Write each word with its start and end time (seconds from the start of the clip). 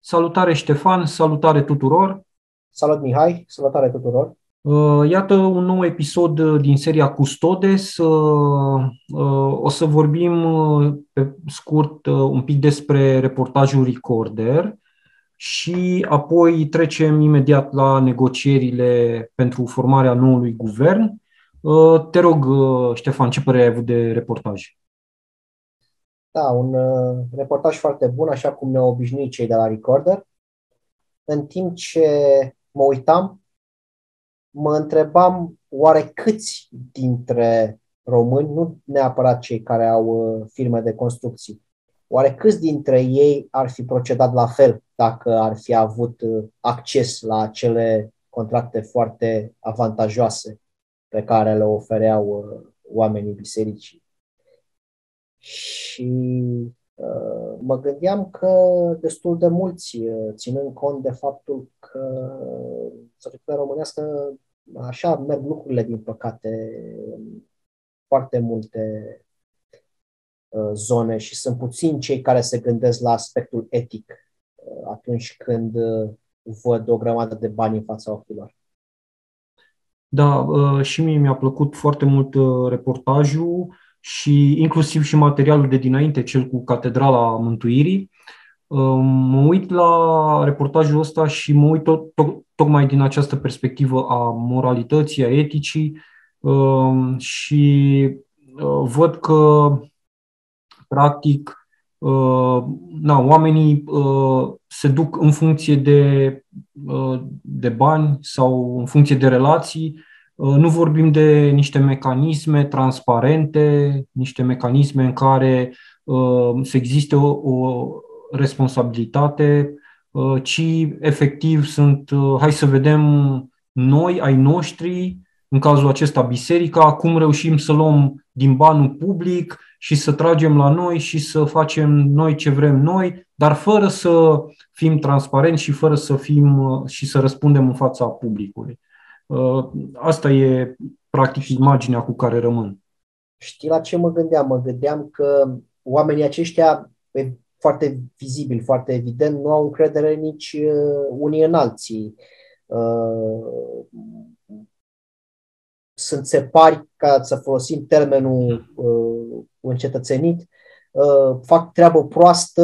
Salutare 0.00 0.54
Ștefan, 0.54 1.06
salutare 1.06 1.62
tuturor! 1.62 2.20
Salut 2.70 3.00
Mihai, 3.00 3.44
salutare 3.48 3.90
tuturor! 3.90 4.32
Uh, 4.60 5.10
iată 5.10 5.34
un 5.34 5.64
nou 5.64 5.84
episod 5.84 6.38
uh, 6.38 6.60
din 6.60 6.76
seria 6.76 7.08
Custodes. 7.12 7.96
Uh, 7.96 8.82
o 9.60 9.68
să 9.68 9.84
vorbim 9.84 10.44
pe 11.12 11.36
scurt 11.46 12.06
un 12.06 12.42
pic 12.42 12.60
despre 12.60 13.20
reportajul 13.20 13.84
Recorder 13.84 14.78
și 15.42 16.06
apoi 16.08 16.66
trecem 16.66 17.20
imediat 17.20 17.72
la 17.72 17.98
negocierile 18.00 19.32
pentru 19.34 19.66
formarea 19.66 20.14
noului 20.14 20.52
guvern. 20.56 21.22
Te 22.10 22.20
rog, 22.20 22.46
Ștefan, 22.96 23.30
ce 23.30 23.42
părere 23.42 23.62
ai 23.62 23.70
avut 23.70 23.84
de 23.86 24.12
reportaj? 24.12 24.76
Da, 26.30 26.50
un 26.50 26.76
reportaj 27.36 27.76
foarte 27.76 28.06
bun, 28.06 28.28
așa 28.28 28.52
cum 28.52 28.70
ne-au 28.70 28.88
obișnuit 28.88 29.30
cei 29.30 29.46
de 29.46 29.54
la 29.54 29.66
Recorder. 29.66 30.26
În 31.24 31.46
timp 31.46 31.74
ce 31.74 32.06
mă 32.70 32.82
uitam, 32.82 33.42
mă 34.50 34.76
întrebam 34.76 35.58
oare 35.68 36.10
câți 36.14 36.68
dintre 36.92 37.80
români, 38.02 38.52
nu 38.54 38.78
neapărat 38.84 39.40
cei 39.40 39.62
care 39.62 39.86
au 39.88 40.04
uh, 40.06 40.46
firme 40.52 40.80
de 40.80 40.94
construcții, 40.94 41.62
oare 42.12 42.34
câți 42.34 42.60
dintre 42.60 43.00
ei 43.00 43.48
ar 43.50 43.70
fi 43.70 43.84
procedat 43.84 44.32
la 44.32 44.46
fel 44.46 44.82
dacă 44.94 45.38
ar 45.38 45.56
fi 45.56 45.74
avut 45.74 46.20
uh, 46.20 46.44
acces 46.60 47.20
la 47.20 47.40
acele 47.40 48.14
contracte 48.28 48.80
foarte 48.80 49.54
avantajoase 49.58 50.60
pe 51.08 51.24
care 51.24 51.56
le 51.56 51.64
ofereau 51.64 52.26
uh, 52.26 52.68
oamenii 52.92 53.32
bisericii. 53.32 54.02
Și 55.38 56.12
uh, 56.94 57.58
mă 57.60 57.80
gândeam 57.80 58.30
că 58.30 58.52
destul 59.00 59.38
de 59.38 59.46
mulți, 59.46 59.98
ținând 60.34 60.74
cont 60.74 61.02
de 61.02 61.10
faptul 61.10 61.70
că 61.78 62.30
societatea 63.16 63.62
românească 63.62 64.32
așa 64.76 65.16
merg 65.16 65.46
lucrurile, 65.46 65.82
din 65.82 65.98
păcate, 65.98 66.48
în 67.14 67.22
foarte 68.06 68.38
multe 68.38 69.06
uh, 69.18 69.29
zone 70.72 71.16
și 71.16 71.36
sunt 71.36 71.58
puțini 71.58 72.00
cei 72.00 72.20
care 72.20 72.40
se 72.40 72.58
gândesc 72.58 73.00
la 73.00 73.10
aspectul 73.10 73.66
etic 73.70 74.12
uh, 74.54 74.90
atunci 74.90 75.36
când 75.38 75.74
uh, 75.74 76.10
văd 76.62 76.88
o 76.88 76.96
grămadă 76.96 77.34
de 77.34 77.48
bani 77.48 77.76
în 77.76 77.82
fața 77.82 78.12
ochilor. 78.12 78.54
Da, 80.08 80.46
și 80.82 81.02
mie 81.02 81.18
mi-a 81.18 81.34
plăcut 81.34 81.76
foarte 81.76 82.04
mult 82.04 82.34
reportajul 82.68 83.74
și 84.00 84.60
inclusiv 84.60 85.02
și 85.02 85.16
materialul 85.16 85.68
de 85.68 85.76
dinainte, 85.76 86.22
cel 86.22 86.46
cu 86.46 86.64
Catedrala 86.64 87.36
Mântuirii. 87.36 88.10
Mă 88.66 89.46
uit 89.48 89.70
la 89.70 90.44
reportajul 90.44 90.98
ăsta 90.98 91.26
și 91.26 91.52
mă 91.52 91.68
uit 91.68 91.82
tot, 91.82 92.14
tot, 92.14 92.44
tocmai 92.54 92.86
din 92.86 93.00
această 93.00 93.36
perspectivă 93.36 94.06
a 94.08 94.30
moralității, 94.30 95.24
a 95.24 95.38
eticii 95.38 95.96
um, 96.38 97.18
și 97.18 98.08
uh, 98.56 98.82
văd 98.84 99.16
că, 99.16 99.70
practic, 100.94 101.68
uh, 101.98 102.64
na, 103.00 103.18
oamenii 103.18 103.82
uh, 103.86 104.52
se 104.66 104.88
duc 104.88 105.20
în 105.20 105.30
funcție 105.32 105.76
de, 105.76 106.44
de 107.42 107.68
bani 107.68 108.18
sau 108.20 108.78
în 108.78 108.86
funcție 108.86 109.16
de 109.16 109.28
relații. 109.28 110.00
Nu 110.34 110.68
vorbim 110.68 111.12
de 111.12 111.50
niște 111.54 111.78
mecanisme 111.78 112.64
transparente, 112.64 113.94
niște 114.10 114.42
mecanisme 114.42 115.04
în 115.04 115.12
care 115.12 115.74
să 116.62 116.76
existe 116.76 117.16
o, 117.16 117.28
o 117.28 117.90
responsabilitate, 118.30 119.74
uh, 120.10 120.42
ci 120.42 120.62
efectiv 121.00 121.64
sunt, 121.64 122.10
uh, 122.10 122.36
hai 122.40 122.52
să 122.52 122.66
vedem 122.66 123.02
noi, 123.72 124.20
ai 124.20 124.36
noștri, 124.36 125.18
în 125.48 125.58
cazul 125.58 125.88
acesta 125.88 126.22
biserica, 126.22 126.92
cum 126.92 127.18
reușim 127.18 127.56
să 127.56 127.72
luăm 127.72 128.26
din 128.40 128.56
banul 128.56 128.88
public 128.88 129.58
și 129.78 129.94
să 129.94 130.12
tragem 130.12 130.56
la 130.56 130.68
noi 130.68 130.98
și 130.98 131.18
să 131.18 131.44
facem 131.44 131.90
noi 131.90 132.34
ce 132.34 132.50
vrem 132.50 132.76
noi, 132.76 133.28
dar 133.34 133.52
fără 133.52 133.88
să 133.88 134.42
fim 134.72 134.98
transparenți 134.98 135.62
și 135.62 135.72
fără 135.72 135.94
să 135.94 136.16
fim 136.16 136.58
uh, 136.58 136.86
și 136.86 137.06
să 137.06 137.20
răspundem 137.20 137.66
în 137.66 137.74
fața 137.74 138.06
publicului. 138.06 138.78
Asta 139.94 140.30
e 140.30 140.76
practic 141.10 141.48
imaginea 141.48 142.00
cu 142.00 142.12
care 142.12 142.38
rămân. 142.38 142.78
Știi 143.36 143.68
la 143.68 143.80
ce 143.80 143.96
mă 143.96 144.12
gândeam? 144.12 144.46
Mă 144.46 144.60
gândeam 144.62 145.08
că 145.12 145.54
oamenii 145.82 146.24
aceștia 146.24 146.90
foarte 147.58 148.00
vizibil, 148.18 148.62
foarte 148.62 148.92
evident, 148.94 149.38
nu 149.42 149.50
au 149.50 149.64
încredere 149.64 150.14
nici 150.14 150.52
uh, 150.52 151.06
unii 151.10 151.44
în 151.44 151.54
alții. 151.54 152.14
Uh, 156.00 156.06
sunt 156.06 156.26
separi, 156.26 156.88
ca 156.96 157.22
să 157.22 157.36
folosim 157.36 157.86
termenul 157.86 158.72
uh, 158.74 159.44
încetățenit, 159.60 160.48
fac 161.42 161.72
treabă 161.72 162.06
proastă 162.06 162.62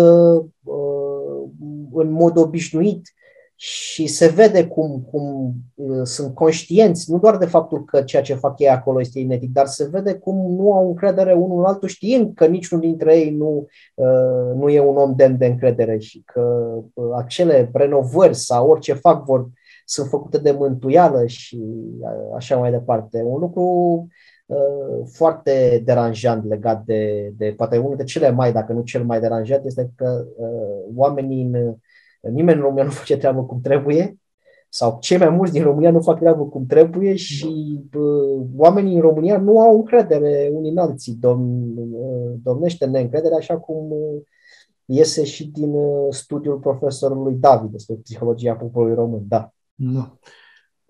în 1.92 2.10
mod 2.10 2.36
obișnuit 2.36 3.16
și 3.58 4.06
se 4.06 4.26
vede 4.26 4.66
cum, 4.66 5.06
cum 5.10 5.54
uh, 5.74 6.00
sunt 6.02 6.34
conștienți, 6.34 7.10
nu 7.10 7.18
doar 7.18 7.36
de 7.36 7.46
faptul 7.46 7.84
că 7.84 8.02
ceea 8.02 8.22
ce 8.22 8.34
fac 8.34 8.58
ei 8.58 8.68
acolo 8.68 9.00
este 9.00 9.18
inetic, 9.18 9.52
dar 9.52 9.66
se 9.66 9.88
vede 9.90 10.14
cum 10.14 10.54
nu 10.56 10.72
au 10.72 10.88
încredere 10.88 11.32
unul 11.32 11.58
în 11.58 11.64
altul 11.64 11.88
știind 11.88 12.34
că 12.34 12.46
niciunul 12.46 12.84
dintre 12.84 13.16
ei 13.16 13.30
nu, 13.30 13.66
uh, 13.94 14.54
nu 14.54 14.68
e 14.68 14.80
un 14.80 14.96
om 14.96 15.14
demn 15.16 15.38
de 15.38 15.46
încredere 15.46 15.98
și 15.98 16.22
că 16.24 16.74
uh, 16.94 17.04
acele 17.16 17.70
renovări 17.72 18.34
sau 18.34 18.68
orice 18.68 18.92
fac 18.92 19.24
vor, 19.24 19.48
sunt 19.88 20.08
făcute 20.08 20.38
de 20.38 20.50
mântuială 20.50 21.26
și 21.26 21.60
uh, 22.00 22.34
așa 22.36 22.56
mai 22.56 22.70
departe. 22.70 23.22
Un 23.22 23.40
lucru 23.40 23.62
uh, 24.46 25.06
foarte 25.12 25.82
deranjant 25.84 26.48
legat 26.48 26.84
de, 26.84 27.32
de, 27.36 27.54
poate 27.56 27.78
unul 27.78 27.96
de 27.96 28.04
cele 28.04 28.30
mai, 28.30 28.52
dacă 28.52 28.72
nu 28.72 28.82
cel 28.82 29.04
mai 29.04 29.20
deranjant, 29.20 29.64
este 29.64 29.92
că 29.96 30.26
uh, 30.36 30.92
oamenii 30.94 31.42
în 31.42 31.76
Nimeni 32.32 32.56
în 32.56 32.62
România 32.62 32.84
nu 32.84 32.90
face 32.90 33.16
treabă 33.16 33.44
cum 33.44 33.60
trebuie 33.60 34.18
sau 34.68 34.98
cei 35.00 35.18
mai 35.18 35.28
mulți 35.28 35.52
din 35.52 35.62
România 35.62 35.90
nu 35.90 36.00
fac 36.00 36.18
treabă 36.18 36.44
cum 36.44 36.66
trebuie 36.66 37.14
și 37.14 37.80
bă, 37.90 38.36
oamenii 38.56 38.94
în 38.94 39.00
România 39.00 39.38
nu 39.38 39.60
au 39.60 39.76
încredere 39.76 40.50
unii 40.52 40.70
în 40.70 40.78
alții. 40.78 41.14
Dom, 41.14 41.64
domnește 42.42 42.86
neîncredere, 42.86 43.34
așa 43.34 43.58
cum 43.58 43.92
iese 44.84 45.24
și 45.24 45.50
din 45.50 45.74
studiul 46.10 46.58
profesorului 46.58 47.34
David 47.34 47.70
despre 47.70 47.94
psihologia 47.94 48.54
poporului 48.54 48.94
român. 48.94 49.24
Da. 49.28 49.54
Da. 49.76 50.12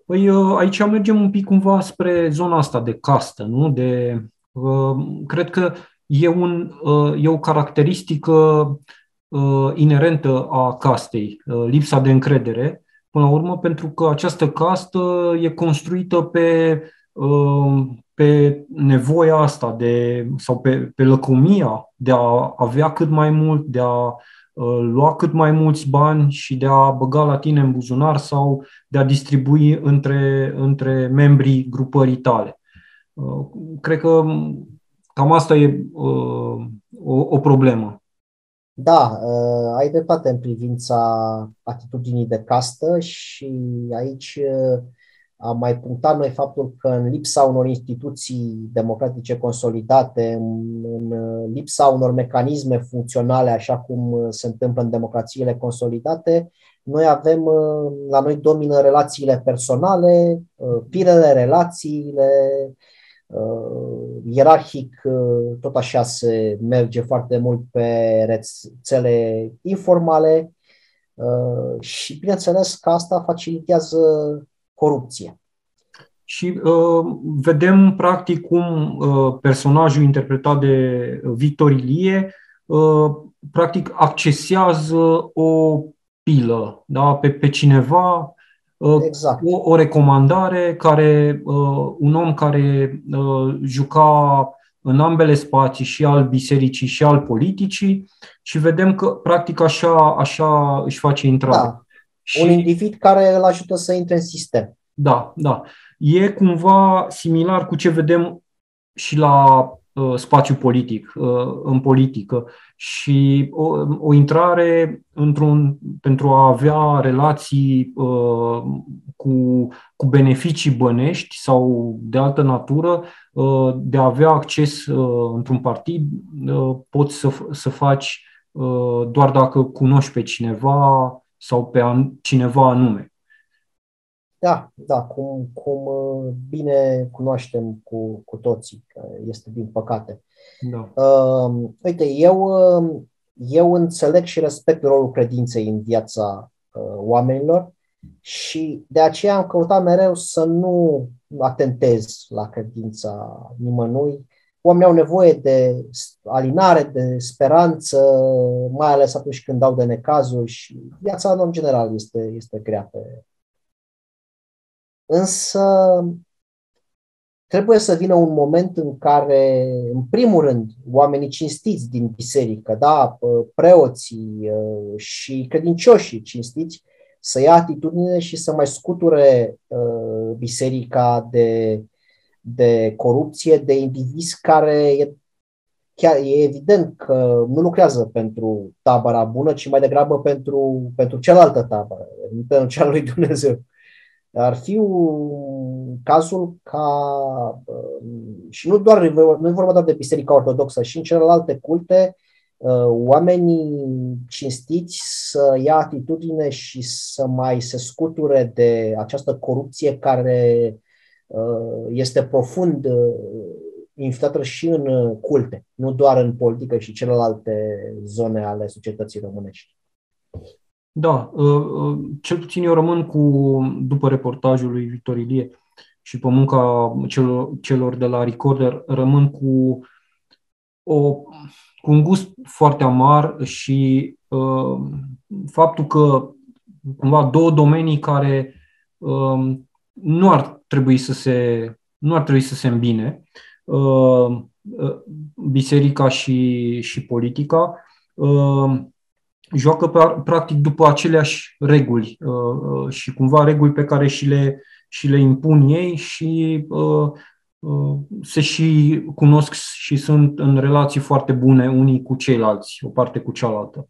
Păi 0.05 0.29
aici 0.57 0.85
mergem 0.85 1.21
un 1.21 1.31
pic 1.31 1.45
cumva 1.45 1.79
spre 1.79 2.29
zona 2.29 2.57
asta 2.57 2.81
de 2.81 2.93
castă, 2.93 3.43
nu? 3.43 3.69
De, 3.69 4.21
cred 5.27 5.49
că 5.49 5.73
e, 6.05 6.27
un, 6.27 6.71
e 7.19 7.27
o 7.27 7.39
caracteristică 7.39 8.31
uh, 9.27 9.71
inerentă 9.73 10.47
a 10.51 10.77
castei, 10.77 11.41
uh, 11.45 11.65
lipsa 11.69 11.99
de 11.99 12.11
încredere, 12.11 12.83
până 13.09 13.25
la 13.25 13.31
urmă, 13.31 13.57
pentru 13.57 13.89
că 13.89 14.09
această 14.09 14.49
castă 14.49 15.33
e 15.41 15.49
construită 15.49 16.21
pe, 16.21 16.81
uh, 17.11 17.85
pe 18.13 18.63
nevoia 18.67 19.35
asta 19.35 19.71
de, 19.71 20.27
sau 20.37 20.59
pe, 20.59 20.91
pe 20.95 21.03
lăcomia 21.03 21.91
de 21.95 22.11
a 22.11 22.53
avea 22.57 22.91
cât 22.91 23.09
mai 23.09 23.29
mult, 23.29 23.65
de 23.65 23.79
a 23.79 24.05
uh, 24.05 24.15
lua 24.81 25.15
cât 25.15 25.33
mai 25.33 25.51
mulți 25.51 25.89
bani 25.89 26.31
și 26.31 26.57
de 26.57 26.65
a 26.69 26.91
băga 26.91 27.23
la 27.23 27.37
tine 27.37 27.59
în 27.59 27.71
buzunar 27.71 28.17
sau 28.17 28.63
de 28.87 28.97
a 28.97 29.03
distribui 29.03 29.79
între, 29.81 30.53
între 30.55 31.07
membrii 31.07 31.69
grupării 31.69 32.17
tale. 32.17 32.59
Uh, 33.13 33.45
cred 33.81 33.99
că 33.99 34.23
cam 35.13 35.31
asta 35.31 35.55
e 35.55 35.85
uh, 35.93 36.65
o, 37.03 37.13
o 37.29 37.39
problemă. 37.39 38.01
Da, 38.73 39.19
uh, 39.23 39.77
ai 39.77 39.89
dreptate 39.89 40.29
în 40.29 40.39
privința 40.39 40.99
atitudinii 41.63 42.25
de 42.25 42.43
castă 42.43 42.99
și 42.99 43.61
aici 43.95 44.39
uh, 44.41 44.83
am 45.37 45.57
mai 45.57 45.79
punctat 45.79 46.17
noi 46.17 46.29
faptul 46.29 46.75
că 46.77 46.87
în 46.87 47.09
lipsa 47.09 47.43
unor 47.43 47.65
instituții 47.67 48.69
democratice 48.73 49.37
consolidate, 49.37 50.33
în 50.33 51.51
lipsa 51.53 51.85
unor 51.85 52.11
mecanisme 52.11 52.77
funcționale, 52.77 53.49
așa 53.49 53.77
cum 53.77 54.27
se 54.29 54.47
întâmplă 54.47 54.81
în 54.81 54.89
democrațiile 54.89 55.55
consolidate, 55.55 56.51
noi 56.83 57.07
avem, 57.07 57.45
uh, 57.45 57.91
la 58.09 58.19
noi 58.19 58.35
domină 58.35 58.81
relațiile 58.81 59.41
personale, 59.45 60.41
pirele, 60.89 61.33
relațiile, 61.33 62.29
Uh, 63.27 64.21
ierarhic, 64.23 65.01
uh, 65.03 65.57
tot 65.61 65.75
așa 65.75 66.03
se 66.03 66.57
merge 66.61 67.01
foarte 67.01 67.37
mult 67.37 67.61
pe 67.71 68.23
rețele 68.25 69.51
informale. 69.61 70.51
Uh, 71.13 71.79
și, 71.79 72.19
bineînțeles, 72.19 72.75
că 72.75 72.89
asta 72.89 73.23
facilitează 73.25 73.97
corupția. 74.77 75.39
și 76.23 76.59
uh, 76.63 77.05
vedem 77.23 77.95
practic 77.95 78.41
cum 78.41 78.95
uh, 78.97 79.37
personajul 79.41 80.03
interpretat 80.03 80.59
de 80.59 81.21
Victor 81.23 81.71
Ilie 81.71 82.33
uh, 82.65 83.11
practic 83.51 83.93
accesează 83.95 85.29
o 85.33 85.79
pilă 86.23 86.83
da? 86.85 87.15
pe, 87.15 87.31
pe 87.31 87.49
cineva, 87.49 88.33
uh, 88.77 88.97
exact. 89.01 89.41
o, 89.45 89.71
o 89.71 89.75
recomandare 89.75 90.75
care 90.75 91.41
uh, 91.43 91.95
un 91.99 92.15
om 92.15 92.33
care 92.33 93.01
uh, 93.11 93.57
juca 93.63 94.49
în 94.81 94.99
ambele 94.99 95.33
spații, 95.33 95.85
și 95.85 96.05
al 96.05 96.27
bisericii 96.27 96.87
și 96.87 97.03
al 97.03 97.19
politicii, 97.19 98.05
și 98.41 98.57
vedem 98.57 98.95
că 98.95 99.07
practic 99.07 99.59
așa, 99.61 100.15
așa 100.17 100.81
își 100.85 100.99
face 100.99 101.27
intrarea. 101.27 101.63
Da. 101.63 101.81
Și, 102.27 102.41
un 102.41 102.49
individ 102.49 102.95
care 102.99 103.35
îl 103.35 103.43
ajută 103.43 103.75
să 103.75 103.93
intre 103.93 104.15
în 104.15 104.21
sistem. 104.21 104.77
Da, 104.93 105.33
da. 105.35 105.61
E 105.97 106.29
cumva 106.29 107.05
similar 107.09 107.67
cu 107.67 107.75
ce 107.75 107.89
vedem 107.89 108.43
și 108.93 109.17
la 109.17 109.69
uh, 109.93 110.15
spațiu 110.15 110.55
politic, 110.55 111.13
uh, 111.15 111.59
în 111.63 111.79
politică. 111.79 112.45
Și 112.75 113.47
o, 113.51 113.85
o 113.99 114.13
intrare 114.13 115.01
într-un, 115.13 115.77
pentru 116.01 116.29
a 116.29 116.47
avea 116.47 116.99
relații 116.99 117.91
uh, 117.95 118.61
cu, 119.15 119.67
cu 119.95 120.05
beneficii 120.05 120.71
bănești 120.71 121.37
sau 121.37 121.95
de 122.01 122.17
altă 122.17 122.41
natură, 122.41 123.03
uh, 123.31 123.75
de 123.77 123.97
a 123.97 124.03
avea 124.03 124.29
acces 124.29 124.85
uh, 124.85 125.31
într-un 125.35 125.59
partid, 125.59 126.09
uh, 126.47 126.77
poți 126.89 127.15
să, 127.15 127.31
să 127.51 127.69
faci 127.69 128.25
uh, 128.51 129.07
doar 129.11 129.31
dacă 129.31 129.63
cunoști 129.63 130.11
pe 130.11 130.21
cineva 130.21 131.11
sau 131.37 131.65
pe 131.65 131.81
an, 131.81 132.11
cineva 132.21 132.69
anume. 132.69 133.11
Da, 134.39 134.71
da, 134.73 135.01
cum, 135.01 135.49
cum 135.53 135.85
uh, 135.85 136.33
bine 136.49 137.09
cunoaștem 137.11 137.79
cu, 137.83 138.21
cu 138.25 138.37
toții, 138.37 138.85
că 138.87 139.01
este 139.27 139.49
din 139.49 139.67
păcate. 139.67 140.21
Da. 140.71 141.03
Uh, 141.03 141.69
uite, 141.81 142.09
eu, 142.09 142.41
uh, 142.41 143.01
eu 143.33 143.73
înțeleg 143.73 144.23
și 144.23 144.39
respect 144.39 144.83
rolul 144.83 145.11
credinței 145.11 145.67
în 145.67 145.81
viața 145.81 146.51
uh, 146.71 146.81
oamenilor 146.95 147.71
și 148.19 148.85
de 148.87 149.01
aceea 149.01 149.35
am 149.35 149.47
căutat 149.47 149.83
mereu 149.83 150.15
să 150.15 150.43
nu 150.43 151.09
atentez 151.39 152.25
la 152.29 152.49
credința 152.49 153.41
nimănui. 153.57 154.27
Oamenii 154.67 154.87
au 154.87 154.93
nevoie 154.93 155.33
de 155.33 155.85
alinare, 156.23 156.83
de 156.83 157.17
speranță, 157.17 157.97
mai 158.71 158.91
ales 158.91 159.15
atunci 159.15 159.43
când 159.43 159.59
dau 159.59 159.75
de 159.75 159.83
necazuri 159.83 160.51
și 160.51 160.79
viața 160.99 161.31
în 161.31 161.51
general 161.51 161.93
este, 161.93 162.31
este 162.35 162.59
grea 162.59 162.89
pe, 162.91 163.23
Însă 165.05 165.63
trebuie 167.47 167.79
să 167.79 167.93
vină 167.95 168.13
un 168.13 168.33
moment 168.33 168.77
în 168.77 168.97
care, 168.97 169.63
în 169.93 170.03
primul 170.09 170.43
rând, 170.43 170.71
oamenii 170.91 171.27
cinstiți 171.27 171.89
din 171.89 172.07
biserică, 172.07 172.75
da, 172.75 173.17
preoții 173.55 174.49
ă, 174.53 174.97
și 174.97 175.45
credincioșii 175.49 176.21
cinstiți, 176.21 176.83
să 177.19 177.41
ia 177.41 177.53
atitudine 177.53 178.19
și 178.19 178.35
să 178.35 178.53
mai 178.53 178.67
scuture 178.67 179.59
ă, 179.71 179.77
biserica 180.37 181.27
de, 181.31 181.81
de 182.55 182.93
corupție, 182.95 183.57
de 183.57 183.79
indivizi 183.79 184.41
care 184.41 184.91
e, 184.91 185.13
chiar 185.93 186.15
e 186.15 186.43
evident 186.43 186.93
că 186.97 187.45
nu 187.47 187.61
lucrează 187.61 188.09
pentru 188.13 188.71
tabăra 188.81 189.23
bună, 189.23 189.53
ci 189.53 189.69
mai 189.69 189.79
degrabă 189.79 190.19
pentru, 190.19 190.91
pentru 190.95 191.19
cealaltă 191.19 191.63
tabără, 191.63 192.07
pentru 192.47 192.67
cea 192.67 192.85
lui 192.85 193.01
Dumnezeu. 193.01 193.61
Ar 194.33 194.55
fi 194.55 194.77
un 194.77 195.97
cazul 196.03 196.55
ca, 196.63 196.87
um, 197.65 198.49
și 198.49 198.69
nu 198.69 198.77
doar, 198.77 199.09
nu 199.39 199.47
e 199.47 199.51
vorba 199.51 199.71
doar 199.71 199.83
de 199.83 199.93
Biserica 199.93 200.33
Ortodoxă, 200.33 200.81
și 200.81 200.97
în 200.97 201.03
celelalte 201.03 201.57
culte, 201.61 202.15
uh, 202.57 202.85
oamenii 202.87 204.17
cinstiți 204.27 205.01
să 205.29 205.59
ia 205.63 205.75
atitudine 205.75 206.49
și 206.49 206.81
să 206.81 207.27
mai 207.27 207.61
se 207.61 207.77
scuture 207.77 208.51
de 208.53 208.95
această 208.97 209.35
corupție 209.35 209.97
care 209.97 210.71
uh, 210.73 210.79
este 211.89 212.23
profund 212.23 212.85
uh, 212.85 212.93
infiltrată 213.93 214.43
și 214.43 214.67
în 214.67 215.15
culte, 215.19 215.65
nu 215.73 215.91
doar 215.91 216.17
în 216.17 216.35
politică 216.35 216.77
și 216.77 216.93
celelalte 216.93 217.53
zone 218.03 218.45
ale 218.45 218.67
societății 218.67 219.19
românești. 219.19 219.75
Da, 220.91 221.31
uh, 221.33 221.65
uh, 221.65 221.99
cel 222.21 222.37
puțin 222.37 222.63
eu 222.63 222.73
rămân 222.73 223.05
cu, 223.05 223.59
după 223.81 224.09
reportajul 224.09 224.71
lui 224.71 224.85
Victor 224.85 225.17
Ilie 225.17 225.49
și 226.01 226.19
pe 226.19 226.27
munca 226.27 226.93
celor, 227.07 227.49
celor 227.61 227.95
de 227.95 228.05
la 228.05 228.23
Recorder, 228.23 228.83
rămân 228.87 229.31
cu, 229.31 229.79
o, 230.83 231.13
cu 231.81 231.91
un 231.91 232.03
gust 232.03 232.29
foarte 232.43 232.83
amar 232.83 233.35
și 233.43 234.13
uh, 234.27 234.79
faptul 235.51 235.85
că 235.85 236.29
cumva 236.97 237.25
două 237.25 237.51
domenii 237.51 237.99
care 237.99 238.53
uh, 238.97 239.57
nu 240.01 240.31
ar 240.31 240.61
trebui 240.67 240.97
să 240.97 241.13
se 241.13 241.71
nu 241.97 242.15
ar 242.15 242.23
trebui 242.23 242.41
să 242.41 242.55
se 242.55 242.67
îmbine, 242.67 243.23
uh, 243.63 244.41
uh, 244.77 244.99
biserica 245.35 246.07
și, 246.07 246.81
și 246.81 247.05
politica, 247.05 247.75
uh, 248.13 248.81
joacă 249.55 249.87
practic 250.23 250.57
după 250.57 250.87
aceleași 250.87 251.55
reguli 251.59 252.17
uh, 252.19 252.83
uh, 252.85 252.89
și 252.93 253.13
cumva 253.13 253.43
reguli 253.43 253.71
pe 253.71 253.85
care 253.85 254.07
și 254.07 254.25
le, 254.25 254.61
și 254.87 255.07
le 255.07 255.19
impun 255.19 255.61
ei 255.67 255.95
și 255.95 256.65
uh, 256.69 257.11
se 258.21 258.41
și 258.41 259.01
cunosc 259.15 259.53
și 259.53 259.97
sunt 259.97 260.39
în 260.39 260.59
relații 260.59 260.99
foarte 260.99 261.31
bune 261.31 261.69
unii 261.69 262.01
cu 262.01 262.15
ceilalți, 262.15 262.79
o 262.85 262.89
parte 262.89 263.19
cu 263.19 263.31
cealaltă. 263.31 263.89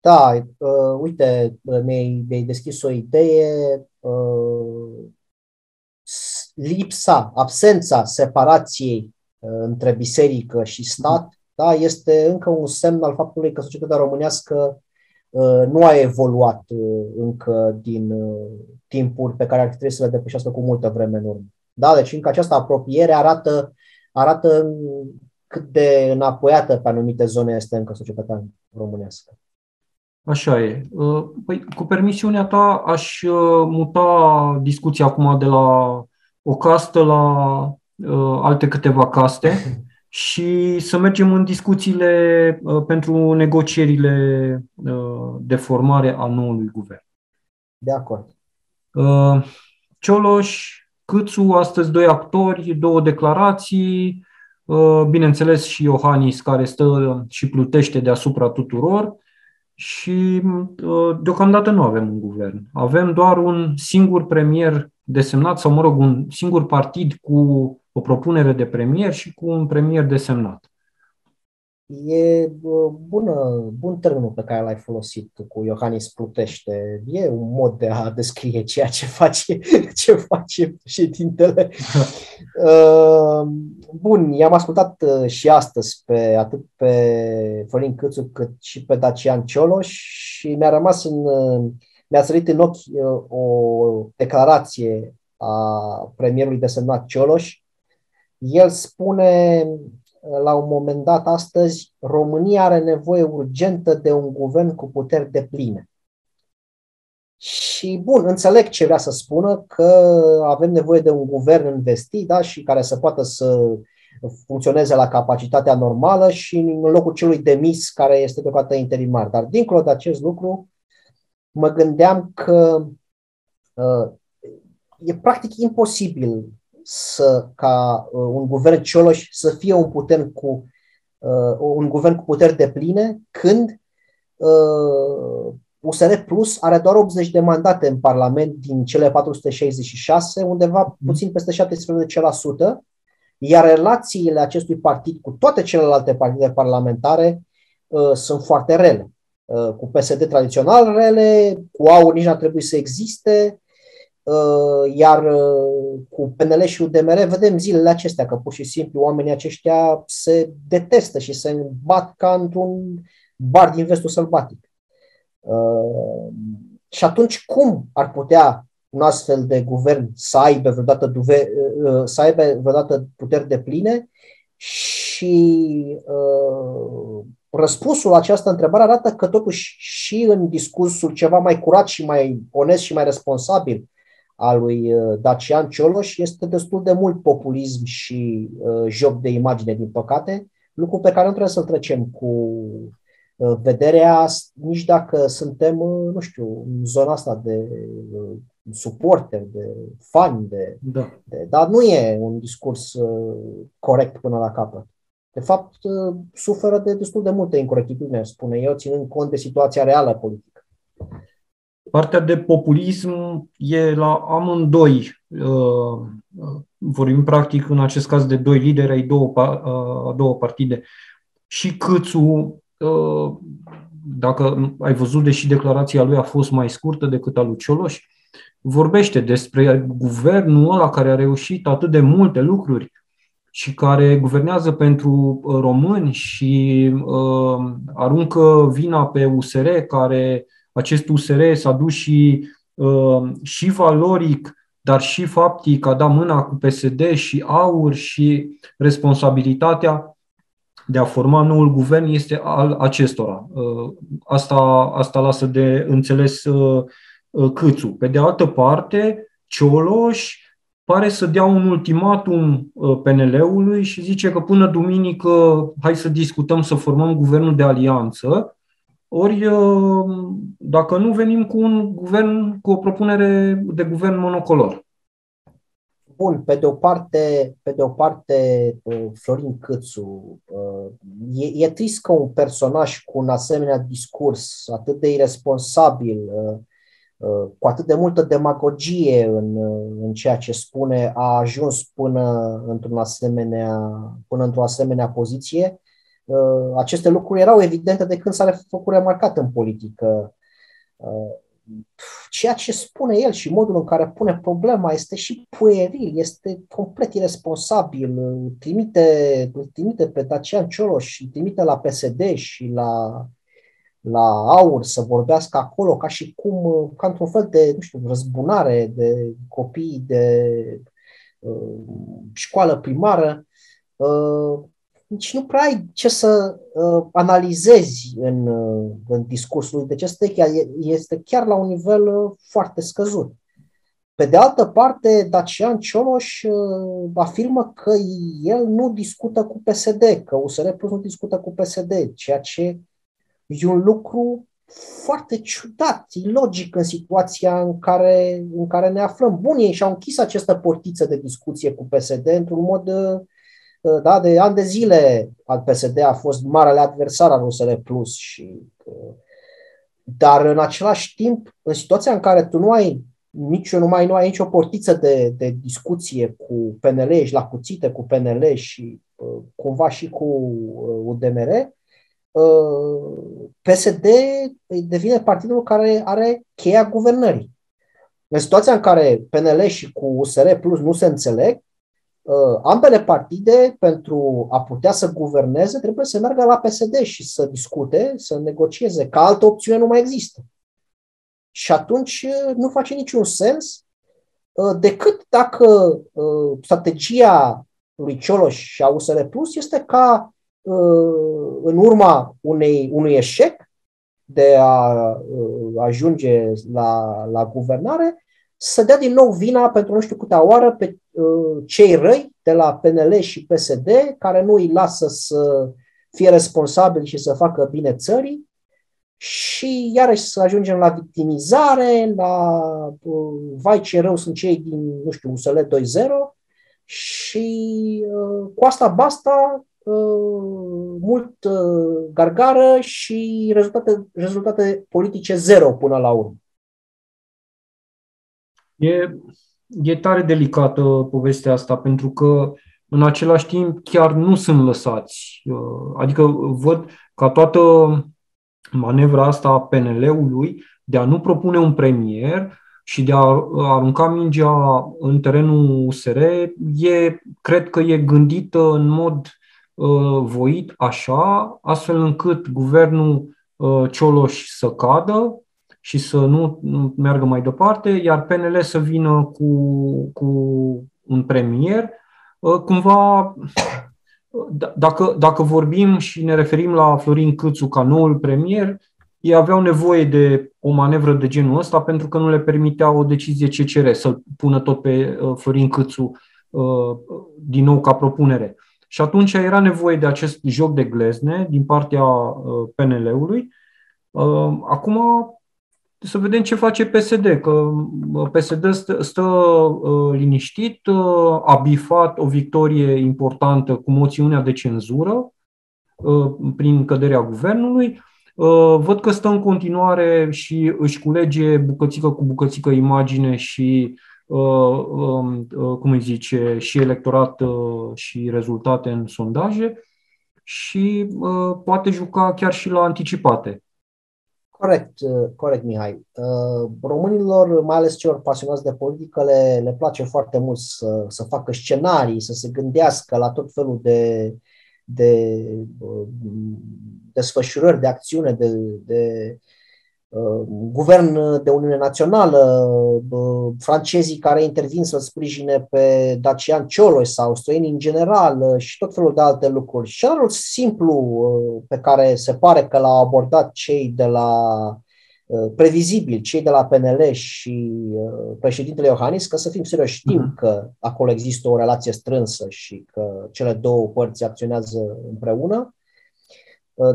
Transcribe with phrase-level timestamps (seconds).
[0.00, 3.86] Da, uh, uite, mi-ai, mi-ai deschis o idee.
[6.60, 13.14] Uh, lipsa, absența separației uh, între biserică și stat da, este încă un semn al
[13.14, 14.82] faptului că societatea românească
[15.30, 18.46] uh, nu a evoluat uh, încă din uh,
[18.88, 21.44] timpuri pe care ar trebui să le depășească cu multă vreme în urmă.
[21.72, 23.74] Da, deci încă această apropiere arată,
[24.12, 24.70] arată
[25.46, 28.42] cât de înapoiată pe anumite zone este încă societatea
[28.76, 29.32] românească.
[30.24, 30.88] Așa e.
[31.46, 33.22] Păi, cu permisiunea ta, aș
[33.66, 36.04] muta discuția acum de la
[36.42, 37.74] o castă la
[38.42, 39.52] alte câteva caste.
[40.12, 47.04] și să mergem în discuțiile uh, pentru negocierile uh, de formare a noului guvern.
[47.78, 48.26] De acord.
[48.92, 49.44] Uh,
[49.98, 54.28] Cioloș, Câțu, astăzi doi actori, două declarații,
[55.10, 59.16] bineînțeles și Iohannis care stă și plutește deasupra tuturor
[59.74, 60.42] și
[61.22, 62.62] deocamdată nu avem un guvern.
[62.72, 67.36] Avem doar un singur premier desemnat sau, mă rog, un singur partid cu
[67.92, 70.70] o propunere de premier și cu un premier desemnat.
[72.06, 72.48] E
[73.08, 73.34] bună,
[73.78, 77.02] bun termenul pe care l-ai folosit cu Iohannis Plutește.
[77.06, 79.58] E un mod de a descrie ceea ce face,
[80.02, 81.70] ce face președintele.
[82.64, 83.48] Uh,
[83.92, 89.44] bun, i-am ascultat uh, și astăzi pe atât pe Florin Câțu cât și pe Dacian
[89.44, 91.70] Cioloș și mi-a rămas în, uh,
[92.10, 92.78] mi-a sărit în ochi
[93.28, 97.62] o declarație a premierului desemnat Cioloș
[98.38, 99.66] el spune
[100.42, 105.48] la un moment dat astăzi, România are nevoie urgentă de un guvern cu puteri de
[105.50, 105.88] pline.
[107.36, 109.82] Și Și bun, înțeleg ce vrea să spună, că
[110.44, 113.76] avem nevoie de un guvern investit da, și care să poată să
[114.46, 119.28] funcționeze la capacitatea normală și în locul celui demis care este deocamdată interimar.
[119.28, 120.68] Dar dincolo de acest lucru,
[121.50, 122.86] mă gândeam că
[123.74, 124.12] uh,
[124.98, 126.44] e practic imposibil
[126.82, 130.64] să, ca uh, un guvern Cioloș să fie un, puter cu,
[131.18, 133.80] uh, un guvern cu puteri de pline când
[134.36, 141.06] uh, USR Plus are doar 80 de mandate în Parlament din cele 466, undeva mhm.
[141.06, 141.66] puțin peste 17%,
[143.38, 147.42] iar relațiile acestui partid cu toate celelalte partide parlamentare
[147.86, 149.10] uh, sunt foarte rele.
[149.50, 153.60] Uh, cu PSD tradițional rele, cu AUR nici n-ar trebui să existe,
[154.22, 159.32] uh, iar uh, cu PNL și UDMR vedem zilele acestea că pur și simplu oamenii
[159.32, 163.00] aceștia se detestă și se bat ca într-un
[163.36, 164.70] bar din vestul sălbatic.
[165.40, 166.28] Uh,
[166.88, 171.48] și atunci cum ar putea un astfel de guvern să aibă vreodată, duve,
[171.84, 174.10] uh, să aibă vreodată puteri de pline
[174.56, 181.86] și uh, răspunsul la această întrebare arată că totuși și în discursul ceva mai curat
[181.86, 183.88] și mai onest și mai responsabil
[184.36, 189.74] al lui uh, Dacian Cioloș este destul de mult populism și uh, joc de imagine,
[189.74, 192.54] din păcate, lucru pe care nu trebuie să-l trecem cu
[193.40, 197.68] Uh, vederea, nici dacă suntem, uh, nu știu, în zona asta de
[198.12, 198.36] uh,
[198.70, 201.20] suporter, de fani, de, da.
[201.24, 202.92] de, dar nu e un discurs
[203.78, 204.86] corect până la capăt.
[205.32, 205.74] De fapt,
[206.32, 210.66] suferă de destul de multe incorectitudine, spune eu, ținând cont de situația reală politică.
[211.90, 215.22] Partea de populism e la amândoi.
[216.78, 220.82] Vorbim practic în acest caz de doi lideri ai două, a două partide.
[221.46, 223.36] Și Câțu Uh,
[224.18, 228.00] dacă ai văzut, deși declarația lui a fost mai scurtă decât a lui Cioloș,
[228.60, 232.92] vorbește despre guvernul ăla care a reușit atât de multe lucruri
[233.50, 241.52] și care guvernează pentru uh, români și uh, aruncă vina pe USR, care acest USR
[241.52, 247.44] s-a dus și, uh, și valoric, dar și faptic a dat mâna cu PSD și
[247.46, 250.14] AUR și responsabilitatea
[250.90, 253.46] de a forma noul guvern este al acestora.
[253.50, 253.92] Uh,
[254.24, 254.54] asta,
[254.94, 256.84] asta lasă de înțeles uh,
[257.30, 257.88] uh, Câțu.
[257.88, 260.38] Pe de altă parte, Cioloș
[260.92, 266.74] pare să dea un ultimatum PNL-ului și zice că până duminică hai să discutăm să
[266.74, 268.56] formăm guvernul de alianță,
[269.08, 269.48] ori
[270.58, 274.84] dacă nu venim cu un guvern, cu o propunere de guvern monocolor.
[276.16, 280.92] Bun, pe de o parte, pe de o parte uh, Florin Câțu, uh,
[281.34, 286.58] e, e trist că un personaj cu un asemenea discurs atât de irresponsabil, uh,
[287.58, 289.56] cu atât de multă demagogie în,
[290.02, 293.78] în ceea ce spune, a ajuns până într-un asemenea,
[294.28, 295.80] până într-o asemenea poziție.
[296.76, 300.34] Aceste lucruri erau evidente de când s-a făcut remarcat în politică
[302.30, 307.14] ceea ce spune el și modul în care pune problema este și pueril, este complet
[307.14, 313.26] irresponsabil, îl trimite, îl trimite pe Dacian Cioloș, îl trimite la PSD și la,
[314.00, 318.92] la AUR să vorbească acolo ca și cum, ca într-un fel de, nu știu, răzbunare
[318.96, 320.54] de copii de
[321.38, 321.78] uh,
[322.32, 323.46] școală primară.
[323.96, 324.60] Uh,
[325.06, 329.88] nici nu prea ai ce să uh, analizezi în, uh, în discursul lui.
[329.88, 333.32] Deci este chiar, este chiar la un nivel uh, foarte scăzut.
[334.14, 337.92] Pe de altă parte, Dacian Cioloș uh, afirmă că
[338.42, 342.80] el nu discută cu PSD, că USR Plus nu discută cu PSD, ceea ce
[343.50, 344.44] e un lucru
[345.04, 349.38] foarte ciudat, ilogic în situația în care, în care ne aflăm.
[349.40, 353.20] Bun, ei și-au închis această portiță de discuție cu PSD într-un mod uh,
[353.80, 358.14] Uh, da, de ani de zile al PSD a fost marele adversar al USR Plus
[358.14, 359.14] și uh,
[360.02, 364.14] dar în același timp, în situația în care tu nu ai nici nu mai nu
[364.14, 369.42] ai nicio portiță de, de discuție cu PNL, ești la cuțite cu PNL și uh,
[369.54, 370.24] cumva și cu
[371.04, 371.72] UDMR,
[373.62, 374.06] PSD
[374.66, 377.50] devine partidul care are cheia guvernării.
[378.28, 381.62] În situația în care PNL și cu USR Plus nu se înțeleg,
[382.22, 387.46] Uh, ambele partide, pentru a putea să guverneze, trebuie să meargă la PSD și să
[387.46, 390.40] discute, să negocieze, că altă opțiune nu mai există.
[391.50, 393.84] Și atunci uh, nu face niciun sens
[394.52, 395.98] uh, decât dacă
[396.62, 400.34] strategia lui Cioloș și a USR Plus este ca
[401.62, 403.68] în urma unei, unui eșec
[404.24, 405.16] de a
[405.78, 408.24] ajunge la, la guvernare,
[408.56, 410.96] să dea din nou vina pentru nu știu câtea oară pe
[411.66, 415.70] cei răi de la PNL și PSD, care nu îi lasă să
[416.10, 418.48] fie responsabili și să facă bine țării,
[419.22, 422.60] și iarăși să ajungem la victimizare, la
[423.56, 425.66] vai ce rău sunt cei din, nu știu, USL 2.0
[426.84, 429.64] și uh, cu asta basta uh,
[431.00, 436.34] mult uh, gargară și rezultate, rezultate politice zero până la urmă.
[438.76, 439.16] E,
[439.82, 442.52] e tare delicată povestea asta pentru că
[442.88, 445.42] în același timp chiar nu sunt lăsați.
[445.96, 447.60] Adică văd ca toată
[448.72, 454.84] manevra asta a PNL-ului de a nu propune un premier și de a arunca mingea
[454.98, 456.18] în terenul USR,
[456.76, 459.39] e, cred că e gândită în mod uh,
[460.22, 465.42] voit așa, astfel încât guvernul uh, Cioloș să cadă
[465.80, 470.26] și să nu, nu meargă mai departe, iar PNL să vină cu, cu
[471.00, 471.90] un premier,
[472.38, 473.34] uh, cumva
[474.50, 478.76] da, dacă, dacă vorbim și ne referim la Florin Câțu ca noul premier,
[479.20, 483.04] ei aveau nevoie de o manevră de genul ăsta pentru că nu le permitea o
[483.04, 486.10] decizie CCR să pună tot pe uh, Florin Câțu
[486.50, 486.96] uh,
[487.38, 488.56] din nou ca propunere.
[488.92, 493.48] Și atunci era nevoie de acest joc de glezne din partea uh, PNL-ului.
[494.68, 495.00] Acum
[495.98, 497.70] să vedem ce face PSD, că
[498.32, 505.32] PSD stă, stă uh, liniștit, uh, a bifat o victorie importantă cu moțiunea de cenzură
[505.96, 508.02] uh, prin căderea guvernului.
[508.34, 513.98] Uh, văd că stă în continuare și își culege bucățică cu bucățică imagine și uh,
[513.98, 514.19] um, uh,
[515.80, 519.80] cum îi zice, și electorat uh, și rezultate în sondaje
[520.44, 523.62] și uh, poate juca chiar și la anticipate.
[524.50, 526.06] Corect, uh, corect, Mihai.
[526.12, 531.24] Uh, românilor, mai ales celor pasionați de politică, le, le place foarte mult să, să
[531.24, 534.34] facă scenarii, să se gândească la tot felul de,
[534.84, 535.44] de
[535.78, 536.06] uh,
[537.12, 538.48] desfășurări, de acțiune, de,
[538.84, 539.59] de Uh,
[540.72, 542.68] guvern de Uniune Națională,
[543.10, 548.78] uh, francezii care intervin să sprijine pe Dacian Cioloș sau străini în general uh, și
[548.78, 549.90] tot felul de alte lucruri.
[549.90, 554.78] Scenariul simplu pe care se pare că l-au abordat cei de la
[555.56, 557.72] previzibil, cei de la PNL și
[558.40, 560.40] președintele Iohannis, că să fim serioși, știm uh-huh.
[560.40, 565.74] că acolo există o relație strânsă și că cele două părți acționează împreună.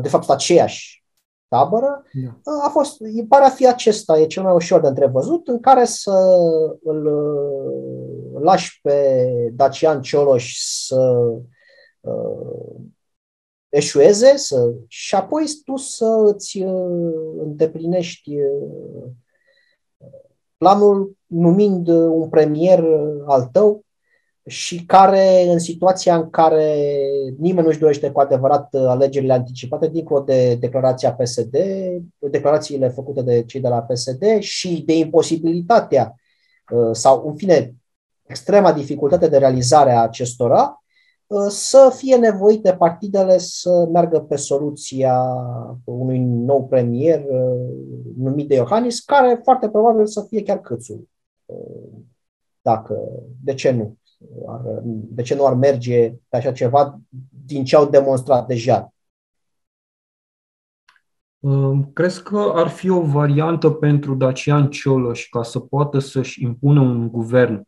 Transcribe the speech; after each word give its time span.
De 0.02 0.08
fapt, 0.08 0.30
aceeași 0.30 1.05
tabără, 1.48 2.02
da. 2.12 2.52
a 2.64 2.68
fost, 2.68 2.96
pare 3.28 3.44
a 3.44 3.48
fi 3.48 3.68
acesta, 3.68 4.18
e 4.18 4.26
cel 4.26 4.42
mai 4.42 4.54
ușor 4.54 4.80
de 4.80 4.88
întrevăzut, 4.88 5.48
în 5.48 5.60
care 5.60 5.84
să 5.84 6.36
îl 6.82 7.02
lași 8.40 8.80
pe 8.82 9.28
Dacian 9.52 10.02
Cioloș 10.02 10.56
să 10.58 11.32
uh, 12.00 12.76
eșueze 13.68 14.36
să, 14.36 14.72
și 14.88 15.14
apoi 15.14 15.44
tu 15.64 15.76
să 15.76 16.32
îți 16.34 16.62
uh, 16.62 17.14
îndeplinești 17.38 18.36
uh, 18.40 19.08
planul 20.56 21.16
numind 21.26 21.88
un 21.88 22.28
premier 22.28 22.84
al 23.26 23.48
tău 23.52 23.85
și 24.46 24.84
care, 24.84 25.42
în 25.48 25.58
situația 25.58 26.16
în 26.16 26.30
care 26.30 26.98
nimeni 27.38 27.66
nu-și 27.66 27.78
dorește 27.78 28.10
cu 28.10 28.20
adevărat 28.20 28.74
alegerile 28.74 29.32
anticipate, 29.32 29.88
dincolo 29.88 30.20
de 30.20 30.54
declarația 30.54 31.12
PSD, 31.14 31.56
declarațiile 32.18 32.88
făcute 32.88 33.22
de 33.22 33.44
cei 33.44 33.60
de 33.60 33.68
la 33.68 33.82
PSD 33.82 34.38
și 34.38 34.82
de 34.86 34.98
imposibilitatea 34.98 36.14
uh, 36.72 36.88
sau, 36.92 37.26
în 37.28 37.36
fine, 37.36 37.74
extrema 38.26 38.72
dificultate 38.72 39.28
de 39.28 39.38
realizare 39.38 39.92
a 39.92 40.02
acestora, 40.02 40.84
uh, 41.26 41.46
să 41.48 41.92
fie 41.96 42.16
nevoite 42.16 42.72
partidele 42.72 43.38
să 43.38 43.88
meargă 43.92 44.20
pe 44.20 44.36
soluția 44.36 45.22
unui 45.84 46.18
nou 46.18 46.66
premier 46.66 47.24
uh, 47.28 47.74
numit 48.16 48.48
de 48.48 48.54
Iohannis, 48.54 49.00
care 49.00 49.40
foarte 49.42 49.68
probabil 49.68 50.06
să 50.06 50.24
fie 50.28 50.42
chiar 50.42 50.60
câțul. 50.60 51.08
Dacă, 52.62 52.98
de 53.44 53.54
ce 53.54 53.70
nu? 53.70 53.96
De 54.88 55.22
ce 55.22 55.34
nu 55.34 55.46
ar 55.46 55.54
merge 55.54 56.14
pe 56.28 56.36
așa 56.36 56.52
ceva 56.52 57.00
din 57.46 57.64
ce 57.64 57.76
au 57.76 57.88
demonstrat 57.88 58.46
deja? 58.46 58.90
Crezi 61.92 62.22
că 62.22 62.52
ar 62.54 62.68
fi 62.68 62.88
o 62.88 63.00
variantă 63.00 63.70
pentru 63.70 64.14
Dacian 64.14 64.70
Cioloș 64.70 65.28
ca 65.28 65.42
să 65.42 65.58
poată 65.58 65.98
să-și 65.98 66.42
impună 66.42 66.80
un 66.80 67.08
guvern, 67.08 67.66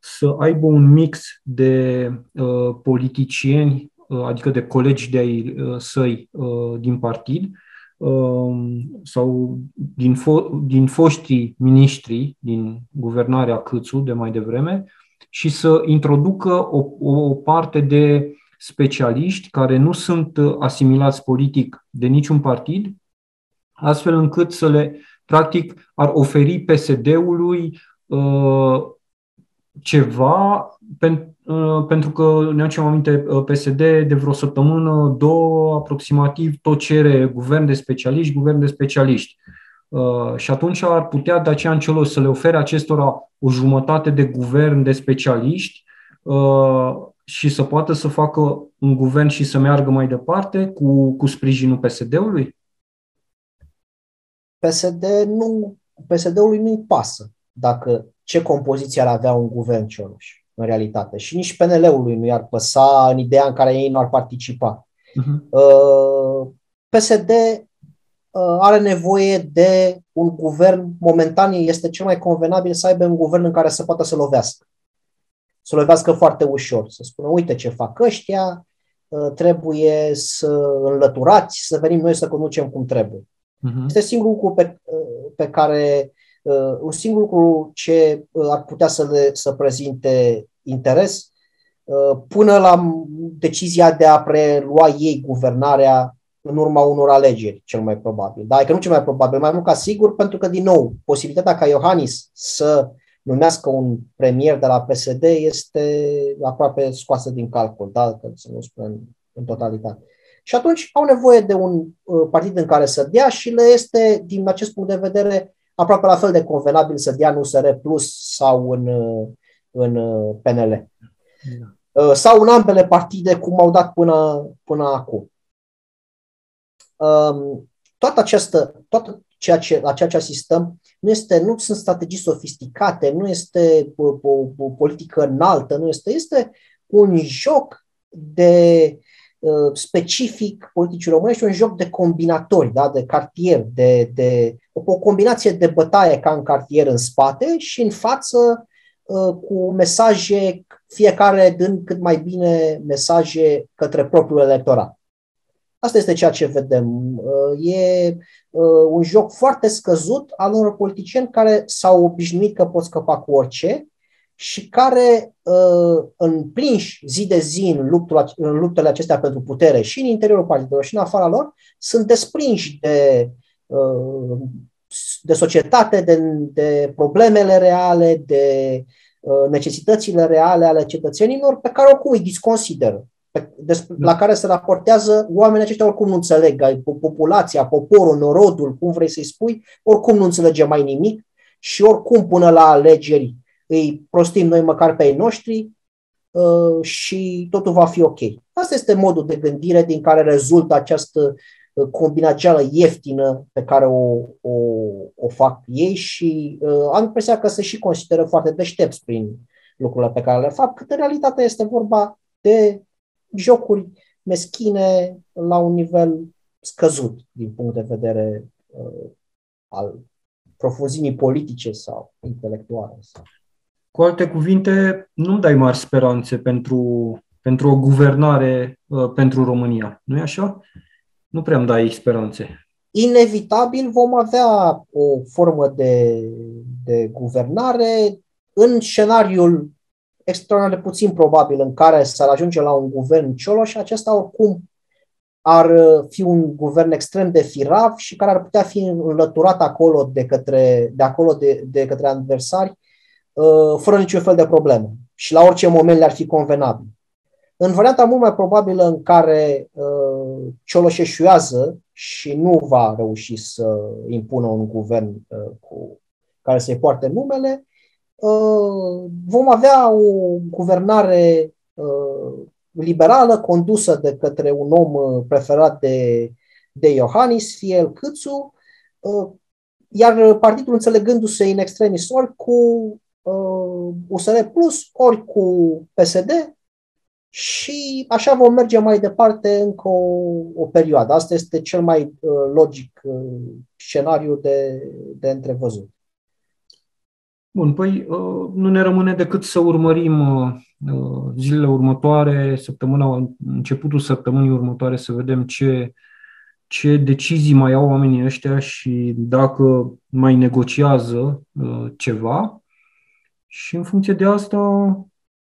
să 0.00 0.36
aibă 0.38 0.66
un 0.66 0.92
mix 0.92 1.40
de 1.42 2.12
uh, 2.32 2.76
politicieni, 2.82 3.92
uh, 4.08 4.22
adică 4.22 4.50
de 4.50 4.66
colegi 4.66 5.10
de 5.10 5.18
ai 5.18 5.54
uh, 5.58 5.78
săi 5.78 6.28
uh, 6.30 6.80
din 6.80 6.98
partid, 6.98 7.50
uh, 7.96 8.80
sau 9.02 9.58
din, 9.74 10.14
fo- 10.14 10.66
din 10.66 10.86
foștii 10.86 11.54
miniștri 11.58 12.36
din 12.38 12.80
guvernarea 12.90 13.62
Câțu 13.62 14.00
de 14.00 14.12
mai 14.12 14.30
devreme, 14.30 14.84
și 15.28 15.48
să 15.48 15.82
introducă 15.86 16.68
o, 16.70 16.84
o 17.00 17.34
parte 17.34 17.80
de 17.80 18.32
specialiști 18.58 19.50
care 19.50 19.76
nu 19.76 19.92
sunt 19.92 20.36
uh, 20.36 20.56
asimilați 20.58 21.24
politic 21.24 21.86
de 21.90 22.06
niciun 22.06 22.40
partid, 22.40 22.96
astfel 23.72 24.14
încât 24.14 24.52
să 24.52 24.68
le, 24.68 25.00
practic, 25.24 25.90
ar 25.94 26.10
oferi 26.12 26.58
PSD-ului 26.58 27.80
uh, 28.06 28.82
ceva, 29.82 30.68
pen, 30.98 31.34
uh, 31.42 31.84
pentru 31.88 32.10
că 32.10 32.50
ne 32.54 32.62
aducem 32.62 32.84
aminte, 32.84 33.24
uh, 33.28 33.44
PSD 33.44 33.76
de 33.76 34.14
vreo 34.14 34.32
săptămână, 34.32 35.14
două, 35.18 35.74
aproximativ, 35.74 36.54
tot 36.60 36.78
cere 36.78 37.24
guvern 37.26 37.66
de 37.66 37.74
specialiști, 37.74 38.34
guvern 38.34 38.58
de 38.58 38.66
specialiști. 38.66 39.36
Uh, 39.88 40.36
și 40.36 40.50
atunci 40.50 40.82
ar 40.82 41.08
putea 41.08 41.38
Dacian 41.38 41.78
Cioloș 41.78 42.08
să 42.08 42.20
le 42.20 42.28
ofere 42.28 42.56
acestora 42.56 43.30
o 43.38 43.50
jumătate 43.50 44.10
de 44.10 44.24
guvern 44.24 44.82
de 44.82 44.92
specialiști 44.92 45.84
uh, 46.22 46.94
și 47.24 47.48
să 47.48 47.62
poată 47.62 47.92
să 47.92 48.08
facă 48.08 48.40
un 48.78 48.96
guvern 48.96 49.28
și 49.28 49.44
să 49.44 49.58
meargă 49.58 49.90
mai 49.90 50.08
departe 50.08 50.66
cu, 50.66 51.16
cu 51.16 51.26
sprijinul 51.26 51.78
PSD-ului? 51.78 52.56
PSD 54.58 55.04
nu, 55.26 55.76
PSD-ului 56.06 56.58
nu-i 56.58 56.84
pasă 56.86 57.30
dacă 57.52 58.06
ce 58.22 58.42
compoziție 58.42 59.02
ar 59.02 59.06
avea 59.06 59.32
un 59.32 59.48
guvern 59.48 59.86
Cioloș 59.86 60.44
în 60.54 60.66
realitate. 60.66 61.16
Și 61.16 61.36
nici 61.36 61.56
PNL-ului 61.56 62.16
nu 62.16 62.26
i-ar 62.26 62.46
păsa 62.46 63.08
în 63.10 63.18
ideea 63.18 63.46
în 63.46 63.52
care 63.52 63.74
ei 63.74 63.88
nu 63.88 63.98
ar 63.98 64.08
participa. 64.08 64.88
Uh-huh. 65.08 65.24
Mhm. 65.24 65.48
PSD 66.88 67.30
are 68.60 68.80
nevoie 68.80 69.38
de 69.38 70.00
un 70.12 70.36
guvern 70.36 70.92
momentan, 71.00 71.52
este 71.52 71.90
cel 71.90 72.04
mai 72.04 72.18
convenabil 72.18 72.74
să 72.74 72.86
aibă 72.86 73.04
un 73.04 73.16
guvern 73.16 73.44
în 73.44 73.52
care 73.52 73.68
să 73.68 73.84
poată 73.84 74.02
să 74.02 74.16
lovească. 74.16 74.66
Să 75.62 75.76
lovească 75.76 76.12
foarte 76.12 76.44
ușor, 76.44 76.88
să 76.88 77.02
spună, 77.02 77.28
uite 77.28 77.54
ce 77.54 77.68
fac 77.68 78.00
ăștia, 78.00 78.66
trebuie 79.34 80.10
să 80.14 80.46
înlăturați, 80.82 81.66
să 81.66 81.78
venim 81.78 82.00
noi 82.00 82.14
să 82.14 82.28
conducem 82.28 82.70
cum 82.70 82.84
trebuie. 82.84 83.20
Uh-huh. 83.20 83.86
Este 83.86 84.00
singurul 84.00 84.32
lucru 84.32 84.54
pe, 84.54 84.80
pe 85.36 85.50
care, 85.50 86.12
un 86.80 86.90
singur 86.90 87.20
lucru 87.20 87.70
ce 87.74 88.24
ar 88.50 88.64
putea 88.64 88.86
să, 88.86 89.08
le, 89.10 89.34
să 89.34 89.52
prezinte 89.52 90.46
interes, 90.62 91.30
până 92.28 92.58
la 92.58 92.94
decizia 93.38 93.92
de 93.92 94.06
a 94.06 94.20
prelua 94.20 94.88
ei 94.88 95.22
guvernarea 95.26 96.17
în 96.48 96.56
urma 96.56 96.80
unor 96.80 97.10
alegeri, 97.10 97.62
cel 97.64 97.80
mai 97.80 97.98
probabil. 97.98 98.44
Dar 98.46 98.64
că 98.64 98.72
nu 98.72 98.78
cel 98.78 98.90
mai 98.90 99.02
probabil, 99.02 99.38
mai 99.38 99.52
mult 99.52 99.64
ca 99.64 99.74
sigur, 99.74 100.14
pentru 100.14 100.38
că, 100.38 100.48
din 100.48 100.62
nou, 100.62 100.92
posibilitatea 101.04 101.58
ca 101.58 101.66
Iohannis 101.66 102.30
să 102.32 102.90
numească 103.22 103.70
un 103.70 103.96
premier 104.16 104.58
de 104.58 104.66
la 104.66 104.80
PSD 104.80 105.22
este 105.22 106.10
aproape 106.42 106.90
scoasă 106.90 107.30
din 107.30 107.48
calcul, 107.48 107.90
da? 107.92 108.18
Că 108.20 108.30
să 108.34 108.48
nu 108.52 108.60
spun 108.60 108.84
în, 108.84 108.98
în 109.32 109.44
totalitate. 109.44 110.02
Și 110.42 110.54
atunci 110.54 110.90
au 110.92 111.04
nevoie 111.04 111.40
de 111.40 111.54
un 111.54 111.86
uh, 112.02 112.28
partid 112.30 112.56
în 112.56 112.66
care 112.66 112.86
să 112.86 113.08
dea 113.10 113.28
și 113.28 113.50
le 113.50 113.62
este, 113.62 114.22
din 114.26 114.48
acest 114.48 114.74
punct 114.74 114.88
de 114.88 114.96
vedere, 114.96 115.54
aproape 115.74 116.06
la 116.06 116.16
fel 116.16 116.32
de 116.32 116.44
convenabil 116.44 116.96
să 116.96 117.12
dea 117.12 117.30
în 117.30 117.36
USR 117.36 117.68
Plus 117.68 118.34
sau 118.36 118.70
în, 118.70 118.86
uh, 118.86 119.28
în 119.70 119.96
uh, 119.96 120.36
PNL. 120.42 120.88
Da. 121.60 122.02
Uh, 122.02 122.12
sau 122.12 122.40
în 122.40 122.48
ambele 122.48 122.86
partide, 122.86 123.36
cum 123.36 123.60
au 123.60 123.70
dat 123.70 123.92
până, 123.92 124.46
până 124.64 124.84
acum. 124.84 125.30
Um, 126.98 127.70
toată 127.98 128.20
această, 128.20 128.84
toată 128.88 129.22
ceea 129.38 129.58
ce, 129.58 129.80
la 129.80 129.92
ceea 129.92 130.08
ce 130.08 130.16
asistăm 130.16 130.80
nu, 130.98 131.10
este, 131.10 131.40
nu 131.40 131.58
sunt 131.58 131.78
strategii 131.78 132.18
sofisticate, 132.18 133.10
nu 133.10 133.28
este 133.28 133.92
o, 133.96 134.06
o, 134.22 134.46
o 134.56 134.70
politică 134.70 135.22
înaltă, 135.22 135.76
nu 135.76 135.88
este, 135.88 136.10
este 136.10 136.50
un 136.86 137.16
joc 137.16 137.86
de 138.08 138.98
uh, 139.38 139.70
specific 139.72 140.70
politicii 140.72 141.10
românești, 141.10 141.44
un 141.44 141.52
joc 141.52 141.76
de 141.76 141.90
combinatori, 141.90 142.72
da? 142.72 142.88
de 142.88 143.04
cartier, 143.04 143.64
de, 143.74 144.10
de 144.14 144.56
o, 144.72 144.82
o 144.84 144.98
combinație 144.98 145.50
de 145.50 145.66
bătaie 145.66 146.20
ca 146.20 146.32
în 146.32 146.42
cartier 146.42 146.86
în 146.86 146.96
spate 146.96 147.58
și 147.58 147.82
în 147.82 147.90
față 147.90 148.68
uh, 149.02 149.34
cu 149.46 149.72
mesaje, 149.72 150.66
fiecare 150.86 151.54
dând 151.58 151.84
cât 151.84 152.00
mai 152.00 152.16
bine 152.16 152.82
mesaje 152.86 153.64
către 153.74 154.06
propriul 154.06 154.40
electorat. 154.40 154.97
Asta 155.80 155.98
este 155.98 156.12
ceea 156.12 156.30
ce 156.30 156.46
vedem. 156.46 157.18
Uh, 157.18 157.74
e 157.74 158.16
uh, 158.50 158.86
un 158.90 159.02
joc 159.02 159.32
foarte 159.32 159.68
scăzut 159.68 160.30
al 160.36 160.52
unor 160.52 160.76
politicieni 160.76 161.30
care 161.30 161.62
s-au 161.66 162.04
obișnuit 162.04 162.54
că 162.54 162.66
pot 162.66 162.84
scăpa 162.84 163.18
cu 163.18 163.32
orice 163.32 163.86
și 164.34 164.68
care, 164.68 165.34
uh, 165.42 166.04
împlinși 166.16 167.06
zi 167.06 167.26
de 167.26 167.38
zi 167.38 167.74
în, 167.78 167.88
luptul, 167.88 168.32
în 168.36 168.58
luptele 168.58 168.88
acestea 168.88 169.18
pentru 169.18 169.40
putere 169.40 169.80
și 169.80 170.00
în 170.00 170.06
interiorul 170.06 170.46
partidelor 170.46 170.84
și 170.84 170.94
în 170.94 171.00
afara 171.00 171.26
lor, 171.26 171.54
sunt 171.78 172.06
desprinși 172.06 172.78
de, 172.80 173.30
de 175.22 175.34
societate, 175.34 176.00
de, 176.00 176.18
de 176.52 176.92
problemele 176.96 177.58
reale, 177.58 178.22
de 178.26 178.84
necesitățile 179.50 180.26
reale 180.26 180.64
ale 180.64 180.84
cetățenilor 180.84 181.60
pe 181.60 181.68
care 181.68 181.90
oricum 181.92 182.12
îi 182.12 182.20
disconsideră 182.20 183.06
la 183.98 184.16
care 184.16 184.34
se 184.34 184.46
raportează, 184.46 185.28
oamenii 185.30 185.62
aceștia 185.62 185.86
oricum 185.86 186.08
nu 186.08 186.14
înțeleg, 186.14 186.82
populația, 186.82 187.66
poporul, 187.66 188.18
norodul, 188.18 188.74
cum 188.74 188.92
vrei 188.92 189.08
să-i 189.08 189.24
spui, 189.24 189.64
oricum 189.82 190.16
nu 190.16 190.24
înțelege 190.24 190.64
mai 190.64 190.82
nimic 190.82 191.26
și 191.58 191.82
oricum 191.82 192.26
până 192.26 192.50
la 192.50 192.68
alegeri 192.68 193.34
îi 193.68 194.06
prostim 194.10 194.46
noi 194.46 194.60
măcar 194.60 194.96
pe 194.96 195.04
ei 195.04 195.16
noștri 195.16 195.70
uh, 196.30 196.82
și 196.82 197.48
totul 197.50 197.72
va 197.72 197.86
fi 197.86 198.02
ok. 198.02 198.18
Asta 198.52 198.74
este 198.74 198.94
modul 198.94 199.26
de 199.26 199.36
gândire 199.36 199.82
din 199.84 200.00
care 200.00 200.22
rezultă 200.22 200.74
această 200.74 201.34
uh, 201.72 201.88
combinațială 201.90 202.68
ieftină 202.70 203.46
pe 203.52 203.64
care 203.64 203.86
o, 203.86 204.14
o, 204.40 204.52
o 205.14 205.28
fac 205.28 205.62
ei 205.66 205.94
și 205.94 206.58
uh, 206.60 206.88
am 206.92 207.04
impresia 207.04 207.38
că 207.38 207.48
se 207.48 207.62
și 207.62 207.78
consideră 207.78 208.24
foarte 208.24 208.50
deștepți 208.50 209.04
prin 209.04 209.36
lucrurile 209.76 210.12
pe 210.12 210.20
care 210.20 210.40
le 210.40 210.48
fac, 210.48 210.74
cât 210.74 210.90
în 210.90 210.96
realitate 210.96 211.42
este 211.42 211.64
vorba 211.64 212.18
de 212.40 212.82
jocuri 213.36 213.86
meschine 214.22 215.18
la 215.32 215.58
un 215.58 215.72
nivel 215.72 216.24
scăzut 216.60 217.20
din 217.32 217.52
punct 217.52 217.74
de 217.74 217.80
vedere 217.80 218.44
uh, 218.66 219.10
al 219.68 219.98
profunzimii 220.56 221.14
politice 221.14 221.72
sau 221.72 222.14
intelectuale. 222.20 222.98
Cu 223.90 224.02
alte 224.02 224.28
cuvinte, 224.28 225.08
nu 225.14 225.38
dai 225.38 225.54
mari 225.54 225.76
speranțe 225.76 226.38
pentru, 226.38 227.18
pentru 227.40 227.70
o 227.70 227.78
guvernare 227.78 228.80
uh, 228.86 229.12
pentru 229.14 229.44
România, 229.44 230.02
nu 230.04 230.16
e 230.16 230.20
așa? 230.20 230.60
Nu 231.28 231.42
prea 231.42 231.58
îmi 231.58 231.66
dai 231.66 231.90
speranțe. 231.90 232.68
Inevitabil 232.90 233.90
vom 233.90 234.14
avea 234.14 234.70
o 234.90 235.22
formă 235.32 235.68
de, 235.68 236.22
de 236.84 237.08
guvernare 237.12 238.18
în 238.52 238.80
scenariul 238.80 239.70
extraordinar 240.28 240.76
de 240.76 240.88
puțin 240.88 241.10
probabil 241.10 241.60
în 241.60 241.74
care 241.74 242.02
s-ar 242.02 242.28
ajunge 242.28 242.60
la 242.60 242.72
un 242.72 242.90
guvern 242.90 243.34
Cioloș, 243.34 243.74
acesta 243.74 244.16
oricum 244.16 244.60
ar 245.40 245.70
uh, 245.70 246.04
fi 246.08 246.22
un 246.22 246.56
guvern 246.56 246.92
extrem 246.92 247.30
de 247.30 247.42
firav 247.42 247.96
și 247.96 248.16
care 248.16 248.30
ar 248.30 248.42
putea 248.42 248.62
fi 248.62 248.78
înlăturat 248.78 249.60
acolo 249.60 250.10
de 250.12 250.26
către, 250.26 250.92
de 250.94 251.02
acolo 251.02 251.34
de, 251.34 251.62
de 251.66 251.86
către 251.86 252.06
adversari 252.06 252.78
uh, 253.32 253.78
fără 253.78 253.98
niciun 253.98 254.20
fel 254.20 254.34
de 254.34 254.46
problemă 254.46 254.90
și 255.14 255.32
la 255.32 255.42
orice 255.42 255.66
moment 255.66 255.98
le-ar 255.98 256.12
fi 256.12 256.26
convenabil. 256.26 256.86
În 257.56 257.72
varianta 257.72 258.04
mult 258.04 258.20
mai 258.20 258.34
probabilă 258.34 258.84
în 258.84 259.02
care 259.02 259.70
uh, 259.72 260.52
Cioloș 260.64 260.98
eșuează 260.98 261.78
și 261.92 262.34
nu 262.34 262.58
va 262.68 262.94
reuși 262.96 263.36
să 263.36 263.78
impună 264.08 264.46
un 264.46 264.68
guvern 264.68 265.14
uh, 265.28 265.50
cu 265.60 266.00
care 266.42 266.58
să-i 266.58 266.78
poarte 266.78 267.06
numele, 267.06 267.62
Uh, 267.62 267.67
vom 269.26 269.48
avea 269.48 269.90
o 269.90 270.38
guvernare 270.50 271.54
uh, 271.74 272.46
liberală 272.70 273.38
condusă 273.40 273.96
de 274.02 274.16
către 274.16 274.50
un 274.50 274.72
om 274.72 274.94
uh, 274.94 275.24
preferat 275.28 275.80
de, 275.80 276.30
de 276.72 276.94
Iohannis, 276.94 277.56
fie 277.56 277.76
el 277.76 277.92
Câțu, 277.92 278.52
iar 279.88 280.38
partidul 280.38 280.72
înțelegându-se 280.72 281.44
în 281.44 281.58
extremis 281.58 282.10
ori 282.10 282.36
cu 282.36 282.56
USR 284.08 284.42
Plus, 284.52 284.88
ori 284.92 285.24
cu 285.24 285.42
PSD 285.94 286.30
și 287.28 288.04
așa 288.08 288.34
vom 288.34 288.54
merge 288.54 288.78
mai 288.78 289.00
departe 289.00 289.60
încă 289.60 289.88
o, 289.88 290.42
o 290.54 290.66
perioadă. 290.66 291.12
Asta 291.12 291.34
este 291.34 291.60
cel 291.60 291.82
mai 291.82 292.14
logic 292.54 293.00
scenariu 293.76 294.36
de, 294.36 294.82
de 295.14 295.30
întrevăzut. 295.30 295.88
Bun, 297.50 297.72
păi 297.72 298.04
uh, 298.08 298.50
nu 298.54 298.70
ne 298.70 298.80
rămâne 298.80 299.14
decât 299.14 299.44
să 299.44 299.58
urmărim 299.58 300.36
uh, 300.36 300.52
uh, 300.92 301.32
zilele 301.36 301.68
următoare, 301.68 302.56
săptămâna, 302.56 303.28
începutul 303.46 303.98
săptămânii 303.98 304.50
următoare, 304.50 304.96
să 304.96 305.12
vedem 305.12 305.44
ce, 305.44 305.92
ce 306.66 306.96
decizii 306.96 307.54
mai 307.54 307.72
au 307.72 307.88
oamenii 307.88 308.24
ăștia 308.24 308.58
și 308.58 309.14
dacă 309.16 309.92
mai 310.06 310.34
negociază 310.34 311.42
ceva. 311.96 312.62
Și 313.46 313.76
în 313.76 313.82
funcție 313.82 314.12
de 314.12 314.24
asta 314.24 314.92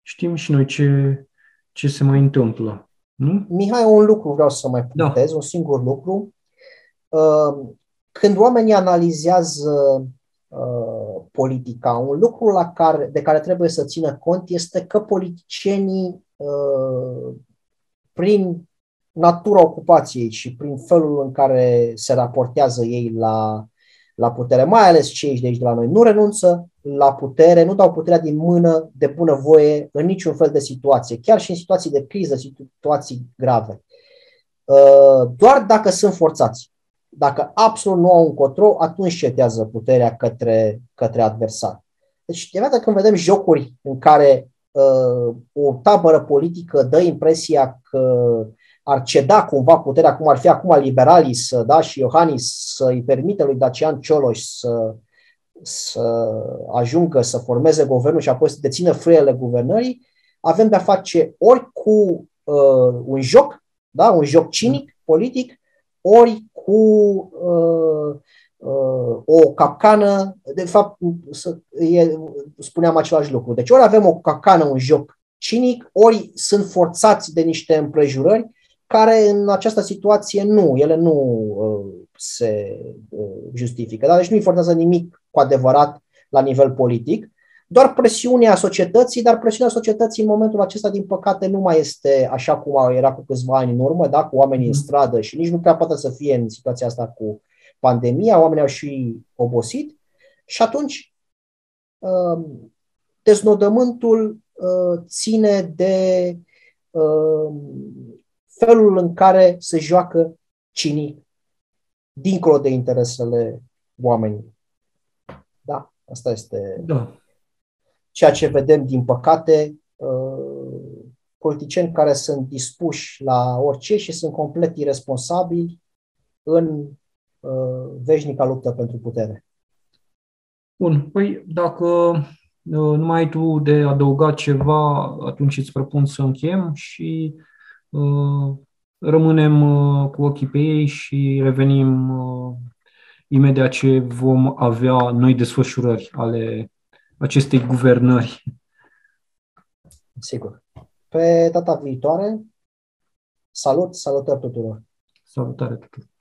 știm 0.02 0.36
și 0.36 0.52
noi 0.52 0.65
ce, 0.65 1.26
ce 1.72 1.88
se 1.88 2.04
mai 2.04 2.20
întâmplă. 2.20 2.89
Nu? 3.15 3.46
Mihai, 3.50 3.84
un 3.86 4.06
lucru 4.06 4.34
vreau 4.34 4.50
să 4.50 4.67
mai 4.67 4.88
da. 4.93 5.04
puntez, 5.06 5.30
da. 5.30 5.36
un 5.36 5.41
singur 5.41 5.84
lucru. 5.84 6.34
Când 8.12 8.38
oamenii 8.38 8.74
analizează 8.74 9.72
Uh, 10.48 10.87
politica. 11.32 11.92
Un 11.92 12.20
lucru 12.20 12.48
la 12.48 12.72
care, 12.72 13.10
de 13.14 13.22
care 13.22 13.40
trebuie 13.40 13.70
să 13.70 13.86
țină 13.86 14.16
cont 14.16 14.50
este 14.50 14.86
că 14.86 15.00
politicienii, 15.00 16.26
uh, 16.36 17.34
prin 18.14 18.68
natura 19.12 19.62
ocupației 19.62 20.30
și 20.30 20.56
prin 20.56 20.78
felul 20.78 21.22
în 21.24 21.32
care 21.32 21.92
se 21.96 22.14
raportează 22.14 22.86
ei 22.86 23.12
la, 23.16 23.66
la 24.16 24.32
putere, 24.32 24.64
mai 24.64 24.88
ales 24.88 25.08
cei 25.08 25.40
de 25.40 25.48
aici 25.48 25.58
de 25.58 25.64
la 25.64 25.74
noi, 25.74 25.88
nu 25.88 26.04
renunță 26.04 26.70
la 26.82 27.14
putere, 27.14 27.64
nu 27.64 27.76
dau 27.76 27.92
puterea 27.94 28.20
din 28.20 28.36
mână 28.36 28.90
de 28.94 29.08
bună 29.08 29.34
voie 29.34 29.90
în 29.92 30.06
niciun 30.06 30.36
fel 30.36 30.50
de 30.50 30.60
situație, 30.60 31.20
chiar 31.20 31.40
și 31.40 31.52
în 31.52 31.58
situații 31.58 31.92
de 31.92 32.06
criză, 32.06 32.36
situații 32.36 33.26
grave. 33.38 33.82
Uh, 34.64 35.30
doar 35.38 35.66
dacă 35.68 35.90
sunt 35.90 36.14
forțați. 36.14 36.72
Dacă 37.18 37.52
absolut 37.54 38.00
nu 38.00 38.12
au 38.12 38.26
un 38.26 38.34
control, 38.34 38.76
atunci 38.80 39.18
cedează 39.18 39.66
puterea 39.66 40.16
către, 40.16 40.82
către 40.94 41.22
adversar. 41.22 41.84
Deci, 42.26 42.50
de 42.50 42.60
dată 42.60 42.80
când 42.80 42.96
vedem 42.96 43.16
jocuri 43.16 43.74
în 43.82 44.00
care 44.00 44.50
uh, 44.72 45.36
o 45.54 45.74
tabără 45.84 46.22
politică 46.22 46.84
dă 46.84 47.00
impresia 47.00 47.80
că 47.90 48.28
ar 48.84 49.02
ceda 49.02 49.46
cumva 49.46 49.78
puterea, 49.78 50.18
cum 50.18 50.28
ar 50.28 50.38
fi 50.38 50.48
acum 50.48 50.80
liberalii 50.80 51.34
să, 51.34 51.64
da, 51.64 51.82
și 51.82 52.00
Iohannis 52.00 52.74
să 52.76 52.86
îi 52.86 53.04
permite 53.04 53.44
lui 53.44 53.56
Dacian 53.56 54.00
Cioloș 54.00 54.40
să, 54.40 54.96
să 55.62 56.34
ajungă 56.74 57.22
să 57.22 57.38
formeze 57.38 57.86
guvernul 57.86 58.22
și 58.22 58.30
apoi 58.30 58.50
să 58.50 58.58
dețină 58.62 58.92
frâiele 58.92 59.34
guvernării, 59.34 60.08
avem 60.40 60.70
de-a 60.70 60.80
face 60.80 61.36
ori 61.38 61.70
cu 61.74 62.28
uh, 62.44 63.02
un 63.06 63.22
joc, 63.22 63.64
da, 63.90 64.12
un 64.12 64.24
joc 64.24 64.50
cinic, 64.50 64.98
politic, 65.04 65.60
ori 66.02 66.46
cu 66.52 66.82
uh, 67.32 68.20
uh, 68.58 69.22
o 69.26 69.52
capcană, 69.56 70.38
de 70.56 70.66
fapt, 70.66 70.98
e, 71.80 72.12
spuneam 72.58 72.98
același 72.98 73.32
lucru. 73.32 73.54
Deci 73.54 73.70
ori 73.70 73.84
avem 73.84 74.06
o 74.06 74.16
capcană, 74.16 74.66
un 74.66 74.78
joc 74.78 75.20
cinic, 75.38 75.90
ori 75.92 76.32
sunt 76.34 76.66
forțați 76.66 77.34
de 77.34 77.42
niște 77.42 77.76
împrejurări 77.76 78.50
care 78.88 79.30
în 79.30 79.50
această 79.50 79.82
situație 79.82 80.44
nu, 80.44 80.74
ele 80.76 80.96
nu 80.96 81.14
uh, 81.58 82.08
se 82.18 82.80
uh, 83.10 83.28
justifică. 83.54 84.08
Da? 84.08 84.18
Deci 84.18 84.30
nu 84.30 84.36
îi 84.36 84.42
forțează 84.42 84.74
nimic 84.74 85.22
cu 85.30 85.40
adevărat 85.40 86.04
la 86.30 86.42
nivel 86.42 86.72
politic, 86.72 87.32
doar 87.68 87.94
presiunea 87.94 88.56
societății, 88.56 89.22
dar 89.22 89.40
presiunea 89.40 89.74
societății 89.74 90.24
în 90.24 90.30
momentul 90.30 90.62
acesta, 90.62 90.90
din 90.90 91.06
păcate, 91.06 91.48
nu 91.48 91.60
mai 91.60 91.80
este 91.80 92.30
așa 92.32 92.58
cum 92.58 92.92
era 92.92 93.14
cu 93.14 93.24
câțiva 93.26 93.58
ani 93.58 93.72
în 93.72 93.80
urmă, 93.80 94.08
da? 94.08 94.26
cu 94.26 94.36
oamenii 94.36 94.66
în 94.66 94.74
mm. 94.76 94.82
stradă 94.82 95.22
și 95.22 95.38
nici 95.38 95.50
nu 95.50 95.60
prea 95.60 95.76
poate 95.76 95.96
să 95.96 96.10
fie 96.10 96.36
în 96.36 96.50
situația 96.50 96.88
asta 96.88 97.08
cu 97.08 97.42
pandemia, 97.80 98.40
oamenii 98.40 98.62
au 98.62 98.68
și 98.68 99.18
obosit 99.36 100.00
și 100.46 100.62
atunci 100.62 101.14
um, 101.98 102.74
deznodământul 103.22 104.40
uh, 104.54 105.02
ține 105.06 105.62
de 105.62 106.38
um, 106.90 107.62
felul 108.48 108.98
în 108.98 109.14
care 109.14 109.56
se 109.60 109.80
joacă 109.80 110.40
cinic 110.72 111.26
dincolo 112.14 112.60
de 112.60 112.70
interesele 112.70 113.62
oamenilor. 114.02 114.54
Da, 115.62 115.94
asta 116.06 116.32
este 116.32 116.82
da. 116.86 117.12
Ceea 118.18 118.32
ce 118.32 118.48
vedem, 118.48 118.86
din 118.86 119.06
păcate, 119.06 119.80
uh, 119.96 121.04
politicieni 121.38 121.92
care 121.92 122.14
sunt 122.14 122.48
dispuși 122.48 123.24
la 123.24 123.58
orice 123.60 123.98
și 123.98 124.12
sunt 124.12 124.34
complet 124.34 124.78
irresponsabili 124.78 125.82
în 126.44 126.88
uh, 127.40 127.90
veșnica 128.04 128.46
luptă 128.46 128.72
pentru 128.72 128.98
putere. 128.98 129.46
Bun, 130.76 131.10
păi 131.10 131.44
dacă 131.48 131.86
uh, 131.86 132.98
nu 132.98 133.06
mai 133.06 133.20
ai 133.20 133.30
tu 133.30 133.60
de 133.60 133.72
adăugat 133.72 134.34
ceva, 134.34 135.04
atunci 135.26 135.58
îți 135.58 135.72
propun 135.72 136.06
să 136.06 136.22
încheiem 136.22 136.72
și 136.74 137.36
rămânem 138.98 139.60
cu 140.10 140.24
ochii 140.24 140.48
pe 140.48 140.58
ei 140.58 140.86
și 140.86 141.40
revenim 141.44 142.12
imediat 143.28 143.70
ce 143.70 144.00
vom 144.00 144.54
avea 144.56 145.12
noi 145.12 145.34
desfășurări 145.34 146.10
ale 146.12 146.72
acestei 147.18 147.66
guvernări. 147.66 148.44
Sigur. 150.20 150.64
Pe 151.08 151.50
data 151.52 151.76
viitoare, 151.76 152.42
salut, 153.52 153.96
salutări 153.96 154.40
tuturor! 154.40 154.82
Salutare 155.24 155.76
tuturor! 155.76 156.17